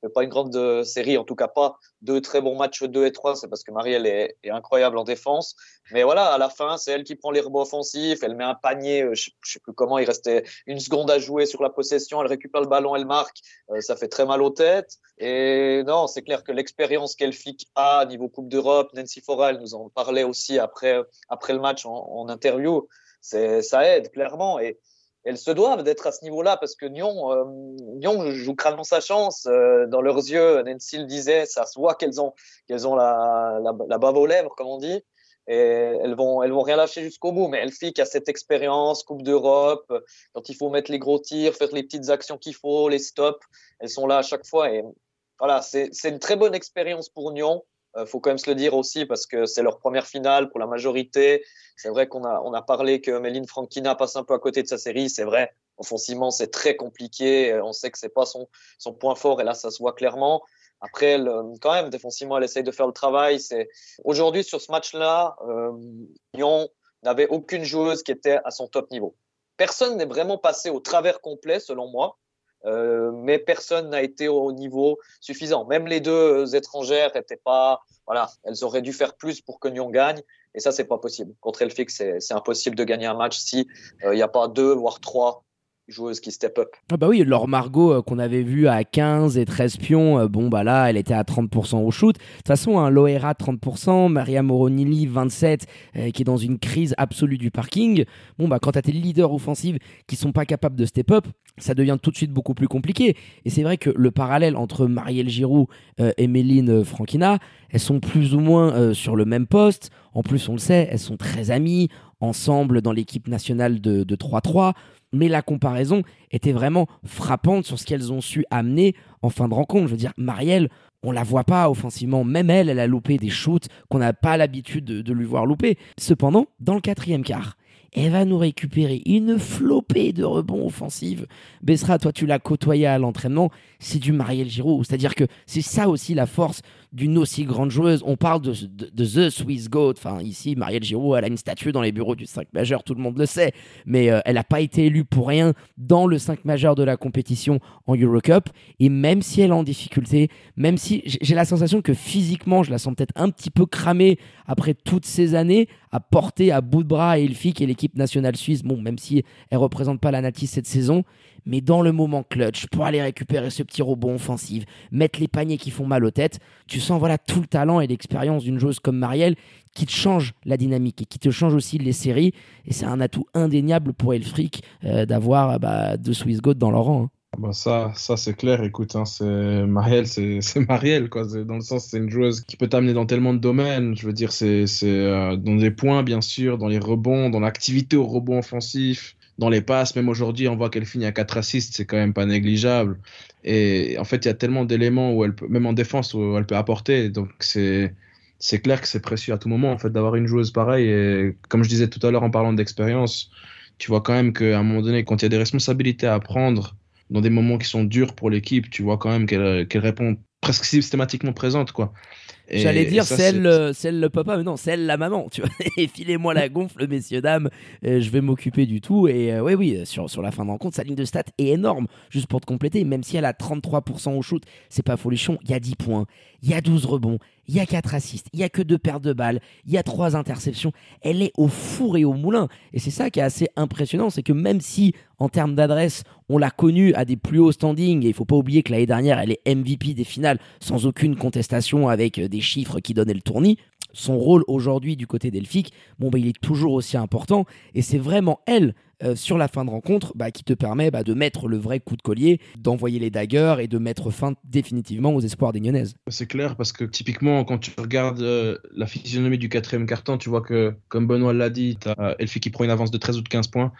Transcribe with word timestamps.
fait 0.00 0.08
pas 0.08 0.22
une 0.22 0.30
grande 0.30 0.84
série, 0.84 1.18
en 1.18 1.24
tout 1.24 1.34
cas 1.34 1.48
pas 1.48 1.76
deux 2.02 2.20
très 2.20 2.40
bons 2.40 2.56
matchs 2.56 2.84
2 2.84 3.06
et 3.06 3.12
3, 3.12 3.36
c'est 3.36 3.48
parce 3.48 3.64
que 3.64 3.72
Marielle 3.72 4.06
est, 4.06 4.36
incroyable 4.48 4.96
en 4.96 5.04
défense. 5.04 5.56
Mais 5.90 6.04
voilà, 6.04 6.26
à 6.32 6.38
la 6.38 6.48
fin, 6.48 6.76
c'est 6.76 6.92
elle 6.92 7.04
qui 7.04 7.16
prend 7.16 7.30
les 7.30 7.40
rebonds 7.40 7.62
offensifs, 7.62 8.22
elle 8.22 8.36
met 8.36 8.44
un 8.44 8.54
panier, 8.54 9.08
je, 9.12 9.30
je 9.42 9.52
sais 9.52 9.60
plus 9.60 9.72
comment, 9.72 9.98
il 9.98 10.04
restait 10.04 10.44
une 10.66 10.78
seconde 10.78 11.10
à 11.10 11.18
jouer 11.18 11.46
sur 11.46 11.62
la 11.62 11.70
possession, 11.70 12.20
elle 12.20 12.28
récupère 12.28 12.60
le 12.60 12.68
ballon, 12.68 12.94
elle 12.94 13.06
marque, 13.06 13.38
ça 13.80 13.96
fait 13.96 14.08
très 14.08 14.24
mal 14.24 14.42
au 14.42 14.47
tête. 14.50 14.96
Et 15.18 15.82
non, 15.84 16.06
c'est 16.06 16.22
clair 16.22 16.44
que 16.44 16.52
l'expérience 16.52 17.14
qu'Elfic 17.14 17.66
a 17.74 18.04
niveau 18.06 18.28
Coupe 18.28 18.48
d'Europe, 18.48 18.90
Nancy 18.94 19.20
Foral 19.20 19.58
nous 19.60 19.74
en 19.74 19.88
parlait 19.88 20.22
aussi 20.22 20.58
après, 20.58 21.02
après 21.28 21.52
le 21.52 21.60
match 21.60 21.84
en, 21.86 22.28
interview, 22.28 22.88
c'est, 23.20 23.62
ça 23.62 23.84
aide 23.84 24.10
clairement. 24.12 24.60
Et 24.60 24.78
elles 25.24 25.38
se 25.38 25.50
doivent 25.50 25.82
d'être 25.82 26.06
à 26.06 26.12
ce 26.12 26.24
niveau-là 26.24 26.56
parce 26.56 26.76
que 26.76 26.86
Nyon, 26.86 27.32
euh, 27.32 27.44
Nyon 27.96 28.30
joue 28.30 28.54
crânement 28.54 28.84
sa 28.84 29.00
chance. 29.00 29.46
Euh, 29.46 29.86
dans 29.86 30.00
leurs 30.00 30.18
yeux, 30.18 30.62
Nancy 30.62 30.98
le 30.98 31.04
disait, 31.04 31.46
ça 31.46 31.66
se 31.66 31.78
voit 31.78 31.94
qu'elles 31.94 32.20
ont, 32.20 32.32
qu'elles 32.68 32.86
ont 32.86 32.94
la, 32.94 33.60
la 33.88 33.98
bave 33.98 34.16
aux 34.16 34.26
lèvres, 34.26 34.54
comme 34.56 34.68
on 34.68 34.78
dit 34.78 35.02
et 35.48 35.56
elles 35.56 36.14
vont 36.14 36.42
elles 36.42 36.52
vont 36.52 36.62
rien 36.62 36.76
lâcher 36.76 37.02
jusqu'au 37.02 37.32
bout. 37.32 37.48
Mais 37.48 37.58
Elfic 37.58 37.98
a 37.98 38.04
cette 38.04 38.28
expérience 38.28 39.02
Coupe 39.02 39.22
d'Europe 39.22 39.92
quand 40.34 40.48
il 40.48 40.54
faut 40.54 40.68
mettre 40.68 40.92
les 40.92 40.98
gros 40.98 41.18
tirs 41.18 41.54
faire 41.54 41.68
les 41.72 41.82
petites 41.82 42.10
actions 42.10 42.38
qu'il 42.38 42.54
faut 42.54 42.88
les 42.88 42.98
stops 42.98 43.44
elles 43.80 43.88
sont 43.88 44.06
là 44.06 44.18
à 44.18 44.22
chaque 44.22 44.46
fois. 44.46 44.70
Et 44.70 44.84
voilà 45.38 45.62
c'est 45.62 45.90
une 46.04 46.18
très 46.18 46.36
bonne 46.36 46.54
expérience 46.54 47.08
pour 47.08 47.32
Nyon. 47.32 47.64
Euh, 47.96 48.04
faut 48.04 48.20
quand 48.20 48.30
même 48.30 48.38
se 48.38 48.50
le 48.50 48.54
dire 48.54 48.74
aussi 48.74 49.06
parce 49.06 49.26
que 49.26 49.46
c'est 49.46 49.62
leur 49.62 49.78
première 49.78 50.06
finale 50.06 50.50
pour 50.50 50.60
la 50.60 50.66
majorité. 50.66 51.42
C'est 51.76 51.88
vrai 51.88 52.06
qu'on 52.06 52.24
a 52.24 52.42
on 52.44 52.52
a 52.52 52.60
parlé 52.60 53.00
que 53.00 53.18
Méline 53.18 53.46
Frankina 53.46 53.94
passe 53.94 54.16
un 54.16 54.24
peu 54.24 54.34
à 54.34 54.38
côté 54.38 54.62
de 54.62 54.68
sa 54.68 54.76
série. 54.76 55.08
C'est 55.08 55.24
vrai 55.24 55.54
offensivement 55.78 56.30
c'est 56.30 56.48
très 56.50 56.76
compliqué. 56.76 57.58
On 57.62 57.72
sait 57.72 57.90
que 57.90 57.98
c'est 57.98 58.12
pas 58.12 58.26
son 58.26 58.48
son 58.78 58.92
point 58.92 59.14
fort 59.14 59.40
et 59.40 59.44
là 59.44 59.54
ça 59.54 59.70
se 59.70 59.78
voit 59.78 59.94
clairement 59.94 60.42
après, 60.80 61.18
quand 61.60 61.72
même, 61.72 61.90
défensivement, 61.90 62.38
elle 62.38 62.44
essaye 62.44 62.62
de 62.62 62.70
faire 62.70 62.86
le 62.86 62.92
travail. 62.92 63.40
C'est 63.40 63.68
aujourd'hui 64.04 64.44
sur 64.44 64.60
ce 64.60 64.70
match-là, 64.70 65.36
euh, 65.46 65.72
Lyon 66.34 66.68
n'avait 67.02 67.28
aucune 67.28 67.64
joueuse 67.64 68.02
qui 68.02 68.12
était 68.12 68.38
à 68.44 68.50
son 68.50 68.68
top 68.68 68.90
niveau. 68.90 69.16
Personne 69.56 69.96
n'est 69.96 70.04
vraiment 70.04 70.38
passé 70.38 70.70
au 70.70 70.80
travers 70.80 71.20
complet, 71.20 71.58
selon 71.58 71.88
moi. 71.88 72.16
Euh, 72.64 73.12
mais 73.12 73.38
personne 73.38 73.90
n'a 73.90 74.02
été 74.02 74.26
au 74.26 74.50
niveau 74.52 74.98
suffisant. 75.20 75.64
Même 75.66 75.86
les 75.86 76.00
deux 76.00 76.56
étrangères 76.56 77.12
n'étaient 77.14 77.36
pas, 77.36 77.80
voilà, 78.04 78.30
elles 78.42 78.64
auraient 78.64 78.82
dû 78.82 78.92
faire 78.92 79.14
plus 79.14 79.40
pour 79.40 79.60
que 79.60 79.68
Lyon 79.68 79.90
gagne. 79.90 80.20
Et 80.54 80.60
ça, 80.60 80.72
c'est 80.72 80.84
pas 80.84 80.98
possible. 80.98 81.34
Contre 81.40 81.62
Elfix, 81.62 82.02
c'est 82.18 82.34
impossible 82.34 82.74
de 82.74 82.82
gagner 82.82 83.06
un 83.06 83.14
match 83.14 83.38
si 83.38 83.68
il 84.02 84.10
n'y 84.10 84.22
a 84.22 84.28
pas 84.28 84.48
deux, 84.48 84.72
voire 84.72 84.98
trois 84.98 85.44
joueuse 85.88 86.20
qui 86.20 86.30
step 86.30 86.58
up. 86.58 86.68
Ah 86.92 86.96
bah 86.96 87.08
oui, 87.08 87.24
Laure 87.24 87.48
Margot 87.48 87.92
euh, 87.92 88.02
qu'on 88.02 88.18
avait 88.18 88.42
vu 88.42 88.68
à 88.68 88.84
15 88.84 89.38
et 89.38 89.44
13 89.44 89.78
pions, 89.78 90.18
euh, 90.18 90.28
bon 90.28 90.48
bah 90.48 90.62
là 90.62 90.90
elle 90.90 90.98
était 90.98 91.14
à 91.14 91.22
30% 91.22 91.82
au 91.82 91.90
shoot. 91.90 92.14
De 92.14 92.20
toute 92.36 92.46
façon, 92.46 92.78
hein, 92.78 92.90
Loera 92.90 93.32
30%, 93.32 94.10
Maria 94.10 94.42
Moronili 94.42 95.06
27 95.06 95.66
euh, 95.96 96.10
qui 96.10 96.22
est 96.22 96.24
dans 96.24 96.36
une 96.36 96.58
crise 96.58 96.94
absolue 96.98 97.38
du 97.38 97.50
parking. 97.50 98.04
Bon 98.38 98.48
bah 98.48 98.58
quand 98.60 98.72
t'as 98.72 98.82
tes 98.82 98.92
leaders 98.92 99.32
offensifs 99.32 99.78
qui 100.06 100.16
sont 100.16 100.32
pas 100.32 100.44
capables 100.44 100.76
de 100.76 100.84
step 100.84 101.10
up, 101.10 101.26
ça 101.56 101.74
devient 101.74 101.96
tout 102.00 102.10
de 102.10 102.16
suite 102.16 102.32
beaucoup 102.32 102.54
plus 102.54 102.68
compliqué. 102.68 103.16
Et 103.46 103.50
c'est 103.50 103.62
vrai 103.62 103.78
que 103.78 103.90
le 103.90 104.10
parallèle 104.10 104.56
entre 104.56 104.86
Marielle 104.86 105.28
Giroud 105.28 105.66
et 105.98 106.28
Méline 106.28 106.84
Frankina, 106.84 107.38
elles 107.70 107.80
sont 107.80 107.98
plus 107.98 108.34
ou 108.34 108.40
moins 108.40 108.94
sur 108.94 109.16
le 109.16 109.24
même 109.24 109.46
poste. 109.48 109.90
En 110.12 110.22
plus, 110.22 110.48
on 110.48 110.52
le 110.52 110.58
sait, 110.58 110.88
elles 110.88 111.00
sont 111.00 111.16
très 111.16 111.50
amies 111.50 111.88
ensemble 112.20 112.80
dans 112.80 112.92
l'équipe 112.92 113.26
nationale 113.26 113.80
de 113.80 114.16
3-3 114.16 114.74
mais 115.12 115.28
la 115.28 115.42
comparaison 115.42 116.02
était 116.30 116.52
vraiment 116.52 116.86
frappante 117.04 117.64
sur 117.64 117.78
ce 117.78 117.86
qu'elles 117.86 118.12
ont 118.12 118.20
su 118.20 118.44
amener 118.50 118.94
en 119.22 119.30
fin 119.30 119.48
de 119.48 119.54
rencontre. 119.54 119.86
Je 119.86 119.92
veux 119.92 119.96
dire, 119.96 120.12
Marielle, 120.16 120.68
on 121.02 121.12
la 121.12 121.22
voit 121.22 121.44
pas 121.44 121.70
offensivement, 121.70 122.24
même 122.24 122.50
elle, 122.50 122.68
elle 122.68 122.80
a 122.80 122.86
loupé 122.86 123.18
des 123.18 123.30
shoots 123.30 123.68
qu'on 123.88 123.98
n'a 123.98 124.12
pas 124.12 124.36
l'habitude 124.36 124.84
de, 124.84 125.12
lui 125.12 125.24
voir 125.24 125.46
louper. 125.46 125.78
Cependant, 125.96 126.46
dans 126.60 126.74
le 126.74 126.80
quatrième 126.80 127.22
quart, 127.22 127.56
elle 127.92 128.12
va 128.12 128.24
nous 128.24 128.36
récupérer 128.36 129.00
une 129.06 129.38
flopée 129.38 130.12
de 130.12 130.24
rebonds 130.24 130.66
offensifs. 130.66 131.24
Bessra, 131.62 131.98
toi 131.98 132.12
tu 132.12 132.26
l'as 132.26 132.38
côtoyé 132.38 132.86
à 132.86 132.98
l'entraînement, 132.98 133.50
c'est 133.78 133.98
du 133.98 134.12
Marielle 134.12 134.50
Giroud. 134.50 134.84
C'est-à-dire 134.84 135.14
que 135.14 135.24
c'est 135.46 135.62
ça 135.62 135.88
aussi 135.88 136.14
la 136.14 136.26
force 136.26 136.62
d'une 136.92 137.18
aussi 137.18 137.44
grande 137.44 137.70
joueuse. 137.70 138.02
On 138.06 138.16
parle 138.16 138.40
de, 138.42 138.52
The 138.52 139.30
Swiss 139.30 139.68
Goat. 139.68 139.94
Enfin, 139.96 140.20
ici, 140.22 140.56
Marielle 140.56 140.84
Giroud, 140.84 141.16
elle 141.18 141.24
a 141.24 141.28
une 141.28 141.36
statue 141.36 141.72
dans 141.72 141.82
les 141.82 141.92
bureaux 141.92 142.14
du 142.14 142.26
5 142.26 142.48
majeur, 142.52 142.84
tout 142.84 142.94
le 142.94 143.02
monde 143.02 143.18
le 143.18 143.26
sait. 143.26 143.52
Mais 143.84 144.10
euh, 144.10 144.20
elle 144.24 144.34
n'a 144.34 144.44
pas 144.44 144.60
été 144.60 144.86
élue 144.86 145.04
pour 145.04 145.28
rien 145.28 145.54
dans 145.76 146.06
le 146.06 146.18
5 146.18 146.44
majeur 146.44 146.74
de 146.74 146.82
la 146.82 146.96
compétition 146.96 147.60
en 147.86 147.96
Eurocup. 147.96 148.48
Et 148.78 148.88
même 148.88 149.22
si 149.22 149.40
elle 149.40 149.50
est 149.50 149.54
en 149.54 149.64
difficulté, 149.64 150.28
même 150.56 150.78
si 150.78 151.02
j'ai 151.04 151.34
la 151.34 151.44
sensation 151.44 151.82
que 151.82 151.94
physiquement, 151.94 152.62
je 152.62 152.70
la 152.70 152.78
sens 152.78 152.94
peut-être 152.94 153.14
un 153.16 153.30
petit 153.30 153.50
peu 153.50 153.66
cramée 153.66 154.18
après 154.46 154.74
toutes 154.74 155.06
ces 155.06 155.34
années 155.34 155.68
à 155.90 156.00
porter 156.00 156.52
à 156.52 156.60
bout 156.60 156.82
de 156.82 156.88
bras 156.88 157.18
Elfic 157.18 157.60
et 157.60 157.66
l'équipe 157.66 157.96
nationale 157.96 158.36
suisse. 158.36 158.62
Bon, 158.62 158.80
même 158.80 158.98
si 158.98 159.24
elle 159.50 159.58
représente 159.58 160.00
pas 160.00 160.10
la 160.10 160.22
cette 160.46 160.66
saison, 160.66 161.04
mais 161.48 161.60
dans 161.60 161.82
le 161.82 161.90
moment 161.90 162.22
clutch, 162.22 162.66
pour 162.68 162.84
aller 162.84 163.02
récupérer 163.02 163.50
ce 163.50 163.64
petit 163.64 163.82
rebond 163.82 164.14
offensif, 164.14 164.64
mettre 164.92 165.18
les 165.18 165.26
paniers 165.26 165.56
qui 165.56 165.70
font 165.70 165.86
mal 165.86 166.04
aux 166.04 166.10
têtes, 166.10 166.38
tu 166.68 166.78
sens 166.78 167.00
voilà 167.00 167.18
tout 167.18 167.40
le 167.40 167.46
talent 167.46 167.80
et 167.80 167.86
l'expérience 167.88 168.44
d'une 168.44 168.58
joueuse 168.58 168.78
comme 168.78 168.98
Marielle 168.98 169.34
qui 169.74 169.86
te 169.86 169.92
change 169.92 170.34
la 170.44 170.56
dynamique 170.56 171.02
et 171.02 171.04
qui 171.06 171.18
te 171.18 171.30
change 171.30 171.54
aussi 171.54 171.78
les 171.78 171.92
séries. 171.92 172.32
Et 172.66 172.72
c'est 172.72 172.86
un 172.86 173.00
atout 173.00 173.26
indéniable 173.34 173.94
pour 173.94 174.14
Elfric 174.14 174.62
euh, 174.84 175.06
d'avoir 175.06 175.58
bah, 175.58 175.96
de 175.96 176.12
Swiss 176.12 176.40
God 176.40 176.58
dans 176.58 176.70
leur 176.70 176.84
rang. 176.84 177.04
Hein. 177.04 177.10
Ah 177.34 177.36
bah 177.40 177.52
ça, 177.52 177.92
ça 177.94 178.16
c'est 178.16 178.32
clair. 178.32 178.62
Écoute, 178.62 178.96
hein, 178.96 179.04
c'est 179.04 179.66
Marielle, 179.66 180.06
c'est 180.06 180.40
Marielle 180.68 181.10
quoi. 181.10 181.24
Dans 181.24 181.56
le 181.56 181.60
sens, 181.60 181.86
c'est 181.86 181.98
une 181.98 182.08
joueuse 182.08 182.40
qui 182.40 182.56
peut 182.56 182.68
t'amener 182.68 182.94
dans 182.94 183.04
tellement 183.04 183.34
de 183.34 183.38
domaines. 183.38 183.96
Je 183.96 184.06
veux 184.06 184.14
dire, 184.14 184.32
c'est 184.32 184.64
euh, 184.82 185.36
dans 185.36 185.56
des 185.56 185.70
points 185.70 186.02
bien 186.02 186.22
sûr, 186.22 186.56
dans 186.56 186.68
les 186.68 186.78
rebonds, 186.78 187.28
dans 187.28 187.40
l'activité 187.40 187.96
au 187.96 188.06
rebond 188.06 188.38
offensif, 188.38 189.14
dans 189.38 189.48
les 189.48 189.62
passes, 189.62 189.94
même 189.96 190.08
aujourd'hui, 190.08 190.48
on 190.48 190.56
voit 190.56 190.68
qu'elle 190.70 190.86
finit 190.86 191.06
à 191.06 191.12
4 191.12 191.38
assists, 191.38 191.76
c'est 191.76 191.86
quand 191.86 191.96
même 191.96 192.12
pas 192.12 192.26
négligeable. 192.26 192.98
Et 193.44 193.96
en 193.98 194.04
fait, 194.04 194.24
il 194.24 194.28
y 194.28 194.30
a 194.30 194.34
tellement 194.34 194.64
d'éléments 194.64 195.14
où 195.14 195.24
elle 195.24 195.34
peut, 195.34 195.46
même 195.48 195.66
en 195.66 195.72
défense, 195.72 196.14
où 196.14 196.36
elle 196.36 196.46
peut 196.46 196.56
apporter. 196.56 197.08
Donc, 197.08 197.30
c'est, 197.40 197.94
c'est 198.38 198.60
clair 198.60 198.80
que 198.80 198.88
c'est 198.88 199.00
précieux 199.00 199.32
à 199.32 199.38
tout 199.38 199.48
moment, 199.48 199.70
en 199.72 199.78
fait, 199.78 199.90
d'avoir 199.90 200.16
une 200.16 200.26
joueuse 200.26 200.50
pareille. 200.52 200.88
Et 200.88 201.36
comme 201.48 201.62
je 201.62 201.68
disais 201.68 201.88
tout 201.88 202.04
à 202.06 202.10
l'heure 202.10 202.24
en 202.24 202.30
parlant 202.30 202.52
d'expérience, 202.52 203.30
tu 203.78 203.88
vois 203.90 204.00
quand 204.02 204.14
même 204.14 204.32
qu'à 204.32 204.58
un 204.58 204.62
moment 204.64 204.82
donné, 204.82 205.04
quand 205.04 205.22
il 205.22 205.24
y 205.24 205.26
a 205.26 205.28
des 205.30 205.38
responsabilités 205.38 206.08
à 206.08 206.18
prendre 206.20 206.76
dans 207.10 207.20
des 207.20 207.30
moments 207.30 207.58
qui 207.58 207.68
sont 207.68 207.84
durs 207.84 208.14
pour 208.14 208.30
l'équipe, 208.30 208.70
tu 208.70 208.82
vois 208.82 208.98
quand 208.98 209.10
même 209.10 209.26
qu'elle, 209.26 209.68
qu'elle 209.68 209.82
répond 209.82 210.16
presque 210.40 210.64
systématiquement 210.64 211.32
présente, 211.32 211.72
quoi. 211.72 211.92
J'allais 212.50 212.84
dire 212.86 213.04
celle, 213.04 213.74
celle 213.74 214.00
le 214.00 214.08
papa, 214.08 214.36
mais 214.36 214.42
non, 214.42 214.56
celle 214.56 214.86
la 214.86 214.96
maman, 214.96 215.28
tu 215.30 215.42
vois. 215.42 215.50
Et 215.76 215.86
filez-moi 215.86 216.34
la 216.34 216.48
gonfle, 216.48 216.86
messieurs, 216.88 217.20
dames, 217.20 217.50
euh, 217.84 218.00
je 218.00 218.10
vais 218.10 218.20
m'occuper 218.20 218.66
du 218.66 218.80
tout. 218.80 219.08
Et 219.08 219.32
euh, 219.32 219.42
oui, 219.42 219.54
oui, 219.54 219.86
sur, 219.86 220.08
sur 220.08 220.22
la 220.22 220.30
fin 220.30 220.44
de 220.44 220.50
rencontre, 220.50 220.76
sa 220.76 220.82
ligne 220.82 220.94
de 220.94 221.04
stats 221.04 221.24
est 221.38 221.48
énorme. 221.48 221.86
Juste 222.10 222.26
pour 222.26 222.40
te 222.40 222.46
compléter, 222.46 222.84
même 222.84 223.02
si 223.02 223.16
elle 223.16 223.24
a 223.24 223.32
33% 223.32 224.16
au 224.16 224.22
shoot, 224.22 224.42
c'est 224.68 224.84
pas 224.84 224.96
folichon, 224.96 225.38
il 225.44 225.50
y 225.50 225.54
a 225.54 225.60
10 225.60 225.76
points, 225.76 226.06
il 226.42 226.50
y 226.50 226.54
a 226.54 226.60
12 226.60 226.86
rebonds, 226.86 227.18
il 227.48 227.56
y 227.56 227.60
a 227.60 227.66
4 227.66 227.94
assists, 227.94 228.28
il 228.32 228.40
y 228.40 228.44
a 228.44 228.48
que 228.48 228.62
2 228.62 228.78
pertes 228.78 229.02
de 229.02 229.12
balles, 229.12 229.40
il 229.66 229.72
y 229.72 229.78
a 229.78 229.82
3 229.82 230.14
interceptions. 230.16 230.72
Elle 231.00 231.22
est 231.22 231.32
au 231.36 231.48
four 231.48 231.96
et 231.96 232.04
au 232.04 232.12
moulin. 232.12 232.48
Et 232.72 232.78
c'est 232.78 232.90
ça 232.90 233.10
qui 233.10 233.20
est 233.20 233.22
assez 233.22 233.48
impressionnant, 233.56 234.10
c'est 234.10 234.22
que 234.22 234.32
même 234.32 234.60
si 234.60 234.94
en 235.18 235.28
termes 235.28 235.54
d'adresse, 235.54 236.04
on 236.28 236.38
l'a 236.38 236.50
connue 236.50 236.94
à 236.94 237.04
des 237.04 237.16
plus 237.16 237.40
hauts 237.40 237.52
standings, 237.52 238.04
et 238.04 238.08
il 238.08 238.14
faut 238.14 238.24
pas 238.24 238.36
oublier 238.36 238.62
que 238.62 238.70
l'année 238.70 238.86
dernière, 238.86 239.18
elle 239.18 239.32
est 239.32 239.54
MVP 239.54 239.94
des 239.94 240.04
finales 240.04 240.38
sans 240.60 240.86
aucune 240.86 241.16
contestation 241.16 241.88
avec 241.88 242.20
des 242.20 242.40
chiffres 242.40 242.80
qui 242.80 242.94
donnaient 242.94 243.14
le 243.14 243.22
tournis. 243.22 243.56
Son 243.94 244.18
rôle 244.18 244.44
aujourd'hui 244.46 244.96
du 244.96 245.06
côté 245.06 245.30
d'Elphick, 245.30 245.72
bon, 245.98 246.10
bah, 246.10 246.18
il 246.18 246.28
est 246.28 246.40
toujours 246.40 246.74
aussi 246.74 246.96
important, 246.96 247.46
et 247.74 247.82
c'est 247.82 247.98
vraiment 247.98 248.40
elle 248.46 248.74
euh, 249.02 249.14
sur 249.14 249.38
la 249.38 249.48
fin 249.48 249.64
de 249.64 249.70
rencontre 249.70 250.12
bah, 250.16 250.30
qui 250.30 250.44
te 250.44 250.52
permet 250.52 250.90
bah, 250.90 251.02
de 251.02 251.14
mettre 251.14 251.48
le 251.48 251.56
vrai 251.56 251.80
coup 251.80 251.96
de 251.96 252.02
collier, 252.02 252.40
d'envoyer 252.58 252.98
les 252.98 253.10
daggers 253.10 253.56
et 253.60 253.68
de 253.68 253.78
mettre 253.78 254.10
fin 254.10 254.34
définitivement 254.44 255.14
aux 255.14 255.20
espoirs 255.20 255.52
des 255.52 255.60
Nyonnaises. 255.60 255.94
C'est 256.08 256.26
clair 256.26 256.56
parce 256.56 256.72
que 256.72 256.84
typiquement 256.84 257.44
quand 257.44 257.58
tu 257.58 257.70
regardes 257.78 258.22
euh, 258.22 258.58
la 258.74 258.86
physionomie 258.86 259.38
du 259.38 259.48
quatrième 259.48 259.86
carton, 259.86 260.18
tu 260.18 260.28
vois 260.28 260.42
que 260.42 260.74
comme 260.88 261.06
Benoît 261.06 261.32
l'a 261.32 261.50
dit, 261.50 261.78
tu 261.80 261.88
as 261.88 262.16
Elfie 262.18 262.40
qui 262.40 262.50
prend 262.50 262.64
une 262.64 262.70
avance 262.70 262.90
de 262.90 262.98
13 262.98 263.18
ou 263.18 263.22
de 263.22 263.28
15 263.28 263.48
points 263.48 263.72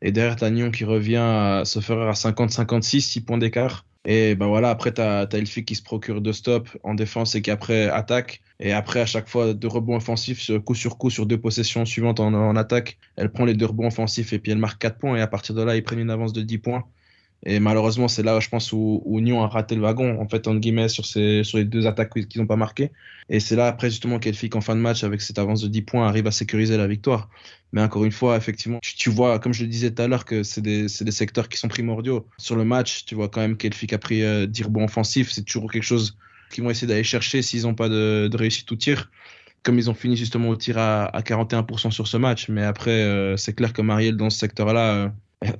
et 0.00 0.10
derrière 0.10 0.36
tu 0.36 0.44
as 0.44 0.50
Nyon 0.50 0.70
qui 0.70 0.84
revient 0.84 1.16
à 1.16 1.62
se 1.64 1.80
faire 1.80 2.00
à 2.00 2.12
50-56, 2.12 3.00
6 3.00 3.20
points 3.20 3.38
d'écart. 3.38 3.84
Et 4.04 4.34
ben 4.34 4.48
voilà, 4.48 4.70
après, 4.70 4.92
tu 4.92 5.00
as, 5.00 5.28
Elfik 5.32 5.66
qui 5.66 5.76
se 5.76 5.82
procure 5.82 6.20
deux 6.20 6.32
stops 6.32 6.76
en 6.82 6.94
défense 6.94 7.34
et 7.36 7.42
qui 7.42 7.50
après 7.50 7.88
attaque. 7.88 8.42
Et 8.58 8.72
après, 8.72 9.00
à 9.00 9.06
chaque 9.06 9.28
fois, 9.28 9.54
deux 9.54 9.68
rebonds 9.68 9.96
offensifs, 9.96 10.50
coup 10.64 10.74
sur 10.74 10.98
coup, 10.98 11.08
sur 11.10 11.26
deux 11.26 11.40
possessions 11.40 11.84
suivantes 11.84 12.18
en, 12.18 12.56
attaque. 12.56 12.98
Elle 13.16 13.30
prend 13.30 13.44
les 13.44 13.54
deux 13.54 13.66
rebonds 13.66 13.86
offensifs 13.86 14.32
et 14.32 14.38
puis 14.40 14.52
elle 14.52 14.58
marque 14.58 14.80
4 14.80 14.98
points. 14.98 15.16
Et 15.16 15.20
à 15.20 15.28
partir 15.28 15.54
de 15.54 15.62
là, 15.62 15.76
ils 15.76 15.84
prennent 15.84 16.00
une 16.00 16.10
avance 16.10 16.32
de 16.32 16.42
10 16.42 16.58
points. 16.58 16.84
Et 17.44 17.58
malheureusement, 17.58 18.06
c'est 18.06 18.22
là, 18.22 18.38
je 18.38 18.48
pense, 18.48 18.72
où, 18.72 19.02
où 19.04 19.20
Nyon 19.20 19.42
a 19.42 19.48
raté 19.48 19.74
le 19.74 19.80
wagon, 19.80 20.20
en 20.20 20.28
fait, 20.28 20.46
en 20.46 20.54
guillemets, 20.54 20.88
sur, 20.88 21.04
ces, 21.04 21.42
sur 21.42 21.58
les 21.58 21.64
deux 21.64 21.86
attaques 21.86 22.12
qu'ils 22.28 22.40
n'ont 22.40 22.46
pas 22.46 22.56
marquées. 22.56 22.92
Et 23.28 23.40
c'est 23.40 23.56
là, 23.56 23.66
après, 23.66 23.90
justement, 23.90 24.20
qu'Elfic, 24.20 24.54
en 24.54 24.60
fin 24.60 24.76
de 24.76 24.80
match, 24.80 25.02
avec 25.02 25.20
cette 25.20 25.38
avance 25.38 25.60
de 25.62 25.68
10 25.68 25.82
points, 25.82 26.06
arrive 26.06 26.26
à 26.28 26.30
sécuriser 26.30 26.76
la 26.76 26.86
victoire. 26.86 27.28
Mais 27.72 27.80
encore 27.80 28.04
une 28.04 28.12
fois, 28.12 28.36
effectivement, 28.36 28.78
tu, 28.80 29.10
vois, 29.10 29.38
comme 29.40 29.52
je 29.52 29.64
le 29.64 29.68
disais 29.68 29.90
tout 29.90 30.02
à 30.02 30.06
l'heure, 30.06 30.24
que 30.24 30.44
c'est 30.44 30.60
des, 30.60 30.82
des, 30.82 31.10
secteurs 31.10 31.48
qui 31.48 31.58
sont 31.58 31.68
primordiaux. 31.68 32.26
Sur 32.38 32.54
le 32.54 32.64
match, 32.64 33.06
tu 33.06 33.16
vois 33.16 33.28
quand 33.28 33.40
même 33.40 33.56
qu'Elfic 33.56 33.92
a 33.92 33.98
pris 33.98 34.22
euh, 34.22 34.46
10 34.46 34.64
rebonds 34.64 34.84
offensifs. 34.84 35.30
C'est 35.30 35.42
toujours 35.42 35.70
quelque 35.70 35.82
chose 35.82 36.16
qu'ils 36.52 36.62
vont 36.62 36.70
essayer 36.70 36.86
d'aller 36.86 37.02
chercher 37.02 37.42
s'ils 37.42 37.62
n'ont 37.62 37.74
pas 37.74 37.88
de, 37.88 38.28
de 38.30 38.36
réussite 38.36 38.70
au 38.70 38.76
tir 38.76 39.10
comme 39.62 39.78
ils 39.78 39.90
ont 39.90 39.94
fini 39.94 40.16
justement 40.16 40.48
au 40.48 40.56
tir 40.56 40.78
à, 40.78 41.04
à 41.04 41.20
41% 41.20 41.90
sur 41.90 42.06
ce 42.06 42.16
match. 42.16 42.48
Mais 42.48 42.64
après, 42.64 42.90
euh, 42.90 43.36
c'est 43.36 43.52
clair 43.52 43.72
que 43.72 43.82
Marielle, 43.82 44.16
dans 44.16 44.30
ce 44.30 44.38
secteur-là, 44.38 44.94
euh, 44.94 45.08